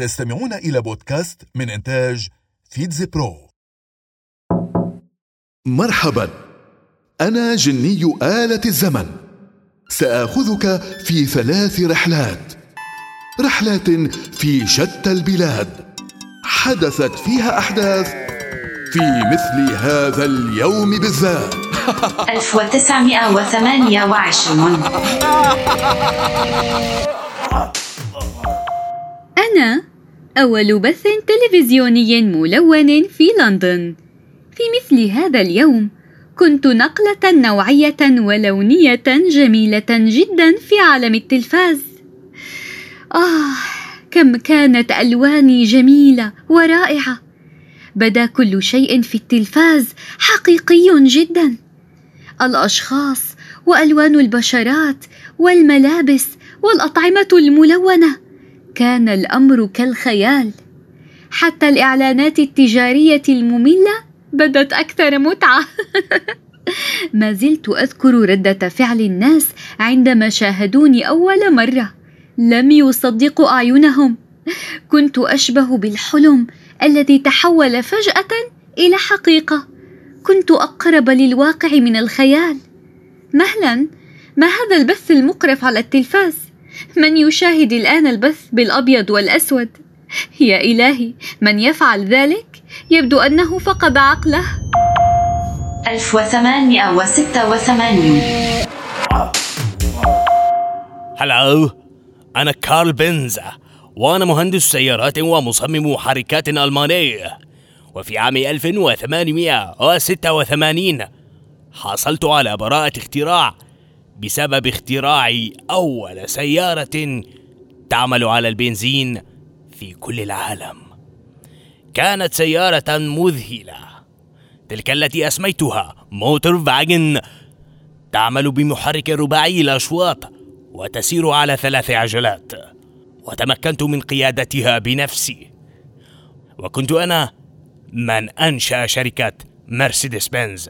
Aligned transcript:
تستمعون 0.00 0.52
إلى 0.52 0.80
بودكاست 0.80 1.42
من 1.54 1.70
إنتاج 1.70 2.28
فيتز 2.70 3.04
برو. 3.04 3.36
مرحبا. 5.66 6.28
أنا 7.20 7.54
جني 7.54 8.14
آلة 8.22 8.60
الزمن. 8.66 9.06
سآخذك 9.88 10.82
في 11.04 11.26
ثلاث 11.26 11.80
رحلات. 11.80 12.52
رحلات 13.40 13.90
في 14.34 14.66
شتى 14.66 15.12
البلاد. 15.12 15.68
حدثت 16.44 17.18
فيها 17.18 17.58
أحداث 17.58 18.08
في 18.92 19.00
مثل 19.32 19.76
هذا 19.76 20.24
اليوم 20.24 21.00
بالذات. 21.00 21.54
1928 22.36 24.82
أنا 29.38 29.89
أول 30.36 30.78
بث 30.78 31.02
تلفزيوني 31.02 32.22
ملون 32.22 33.02
في 33.08 33.28
لندن. 33.38 33.94
في 34.56 34.62
مثل 34.76 35.10
هذا 35.10 35.40
اليوم 35.40 35.90
كنت 36.36 36.66
نقلة 36.66 37.32
نوعية 37.32 37.96
ولونية 38.00 39.02
جميلة 39.06 39.86
جدا 39.90 40.56
في 40.56 40.78
عالم 40.80 41.14
التلفاز. 41.14 41.80
آه 43.14 43.54
كم 44.10 44.36
كانت 44.36 44.92
ألواني 44.92 45.64
جميلة 45.64 46.32
ورائعة. 46.48 47.20
بدا 47.96 48.26
كل 48.26 48.62
شيء 48.62 49.02
في 49.02 49.14
التلفاز 49.14 49.88
حقيقي 50.18 51.04
جدا. 51.04 51.56
الأشخاص 52.42 53.22
وألوان 53.66 54.20
البشرات 54.20 55.04
والملابس 55.38 56.28
والأطعمة 56.62 57.28
الملونة 57.32 58.29
كان 58.74 59.08
الأمر 59.08 59.66
كالخيال. 59.66 60.50
حتى 61.30 61.68
الإعلانات 61.68 62.38
التجارية 62.38 63.22
المملة 63.28 64.04
بدت 64.32 64.72
أكثر 64.72 65.18
متعة. 65.18 65.64
ما 67.14 67.32
زلت 67.32 67.68
أذكر 67.68 68.14
ردة 68.14 68.68
فعل 68.68 69.00
الناس 69.00 69.48
عندما 69.80 70.28
شاهدوني 70.28 71.08
أول 71.08 71.54
مرة. 71.54 71.94
لم 72.38 72.70
يصدقوا 72.70 73.48
أعينهم. 73.48 74.16
كنت 74.88 75.18
أشبه 75.18 75.76
بالحلم 75.76 76.46
الذي 76.82 77.18
تحول 77.18 77.82
فجأة 77.82 78.50
إلى 78.78 78.96
حقيقة. 78.96 79.68
كنت 80.22 80.50
أقرب 80.50 81.10
للواقع 81.10 81.68
من 81.68 81.96
الخيال. 81.96 82.56
مهلا 83.34 83.86
ما 84.36 84.46
هذا 84.46 84.76
البث 84.76 85.10
المقرف 85.10 85.64
على 85.64 85.78
التلفاز؟ 85.78 86.49
من 86.96 87.16
يشاهد 87.16 87.72
الآن 87.72 88.06
البث 88.06 88.40
بالأبيض 88.52 89.10
والأسود؟ 89.10 89.68
يا 90.40 90.60
إلهي 90.60 91.12
من 91.40 91.58
يفعل 91.58 92.04
ذلك؟ 92.04 92.62
يبدو 92.90 93.20
أنه 93.20 93.58
فقد 93.58 93.96
عقله. 93.96 94.44
1886 95.86 98.20
هلو 101.16 101.70
أنا 102.36 102.52
كارل 102.52 102.92
بنزا 102.92 103.52
وأنا 103.96 104.24
مهندس 104.24 104.62
سيارات 104.62 105.18
ومصمم 105.18 105.92
محركات 105.92 106.48
ألماني 106.48 107.16
وفي 107.94 108.18
عام 108.18 108.36
1886 108.36 110.98
حصلت 111.72 112.24
على 112.24 112.56
براءة 112.56 112.92
اختراع 112.96 113.54
بسبب 114.18 114.66
اختراعي 114.66 115.52
أول 115.70 116.28
سيارة 116.28 117.22
تعمل 117.90 118.24
على 118.24 118.48
البنزين 118.48 119.20
في 119.78 119.94
كل 119.94 120.20
العالم. 120.20 120.76
كانت 121.94 122.34
سيارة 122.34 122.98
مذهلة. 122.98 123.74
تلك 124.68 124.90
التي 124.90 125.26
أسميتها 125.26 126.06
موتور 126.10 126.64
فاجن 126.64 127.20
تعمل 128.12 128.50
بمحرك 128.50 129.10
رباعي 129.10 129.60
الأشواط 129.60 130.32
وتسير 130.72 131.28
على 131.28 131.56
ثلاث 131.56 131.90
عجلات. 131.90 132.52
وتمكنت 133.24 133.82
من 133.82 134.00
قيادتها 134.00 134.78
بنفسي. 134.78 135.50
وكنت 136.58 136.92
أنا 136.92 137.32
من 137.92 138.30
أنشأ 138.30 138.86
شركة 138.86 139.32
مرسيدس 139.68 140.28
بنز 140.28 140.68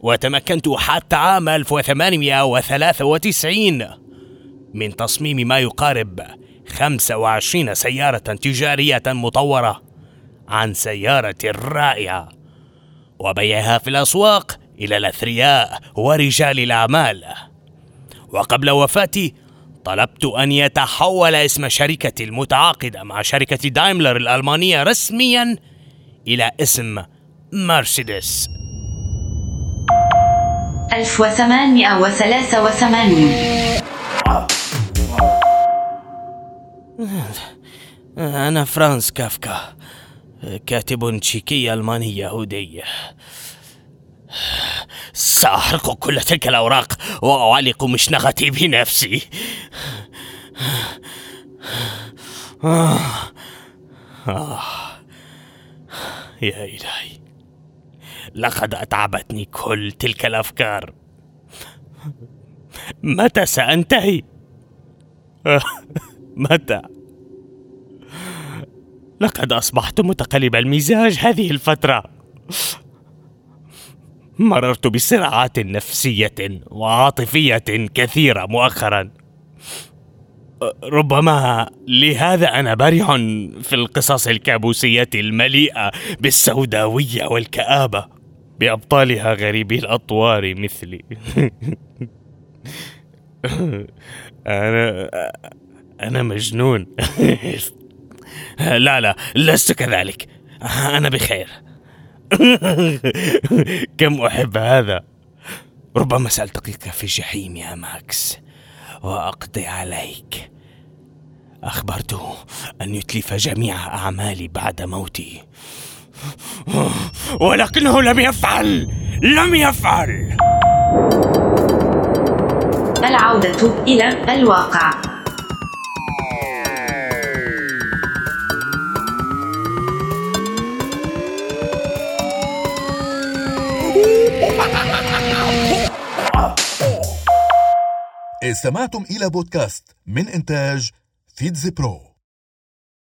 وتمكنت 0.00 0.68
حتى 0.68 1.16
عام 1.16 1.48
1893 1.48 3.86
من 4.74 4.96
تصميم 4.96 5.48
ما 5.48 5.58
يقارب 5.58 6.20
25 6.68 7.74
سيارة 7.74 8.18
تجارية 8.18 9.02
مطورة 9.06 9.82
عن 10.48 10.74
سيارة 10.74 11.34
رائعة. 11.44 12.28
وبيعها 13.18 13.78
في 13.78 13.90
الأسواق 13.90 14.58
إلى 14.80 14.96
الأثرياء 14.96 15.80
ورجال 15.94 16.60
الأعمال. 16.60 17.24
وقبل 18.28 18.70
وفاتي 18.70 19.34
طلبت 19.84 20.24
أن 20.24 20.52
يتحول 20.52 21.34
اسم 21.34 21.68
شركتي 21.68 22.24
المتعاقدة 22.24 23.02
مع 23.02 23.22
شركة 23.22 23.68
دايملر 23.68 24.16
الألمانية 24.16 24.82
رسميا 24.82 25.56
إلى 26.28 26.50
اسم 26.60 27.02
مرسيدس. 27.52 28.57
1883 30.92 33.32
أنا 38.18 38.64
فرانس 38.64 39.10
كافكا 39.10 39.74
كاتب 40.66 41.18
تشيكي 41.20 41.72
ألماني 41.72 42.16
يهودي 42.16 42.82
سأحرق 45.12 45.94
كل 45.94 46.20
تلك 46.20 46.48
الأوراق 46.48 46.92
وأعلق 47.22 47.84
مشنقتي 47.84 48.50
بنفسي 48.50 49.22
آه. 52.64 52.98
آه. 54.28 54.60
يا 56.42 56.64
إلهي 56.64 57.18
لقد 58.34 58.74
أتعبتني 58.74 59.44
كل 59.44 59.92
تلك 59.92 60.26
الأفكار 60.26 60.92
متى 63.02 63.46
سأنتهي؟ 63.46 64.22
متى؟ 66.50 66.82
لقد 69.20 69.52
أصبحت 69.52 70.00
متقلب 70.00 70.56
المزاج 70.56 71.18
هذه 71.18 71.50
الفترة 71.50 72.04
مررت 74.38 74.86
بصراعات 74.86 75.58
نفسية 75.58 76.34
وعاطفية 76.66 77.64
كثيرة 77.94 78.46
مؤخرا 78.46 79.10
ربما 80.84 81.70
لهذا 81.88 82.46
أنا 82.46 82.74
بارع 82.74 83.16
في 83.62 83.72
القصص 83.72 84.28
الكابوسية 84.28 85.10
المليئة 85.14 85.90
بالسوداوية 86.20 87.24
والكآبة 87.24 88.17
بأبطالها 88.60 89.34
غريبي 89.34 89.78
الأطوار 89.78 90.54
مثلي. 90.54 91.04
أنا 94.46 95.10
أنا 96.00 96.22
مجنون. 96.22 96.86
لا 98.58 99.00
لا 99.00 99.16
لست 99.34 99.72
كذلك. 99.72 100.28
أنا 100.88 101.08
بخير. 101.08 101.48
كم 103.98 104.20
أحب 104.20 104.56
هذا. 104.56 105.04
ربما 105.96 106.28
سألتقيك 106.28 106.82
في 106.82 107.02
الجحيم 107.02 107.56
يا 107.56 107.74
ماكس. 107.74 108.38
وأقضي 109.02 109.66
عليك. 109.66 110.50
أخبرته 111.62 112.34
أن 112.82 112.94
يتلف 112.94 113.34
جميع 113.34 113.76
أعمالي 113.76 114.48
بعد 114.48 114.82
موتي. 114.82 115.42
ولكنه 117.40 118.02
لم 118.02 118.18
يفعل! 118.18 118.88
لم 119.22 119.54
يفعل! 119.54 120.36
العودة 123.04 123.82
إلى 123.86 124.34
الواقع. 124.34 125.08
استمعتم 138.42 139.04
إلى 139.10 139.30
بودكاست 139.30 139.96
من 140.06 140.28
إنتاج 140.28 140.90
فيتز 141.34 141.68
برو 141.68 142.07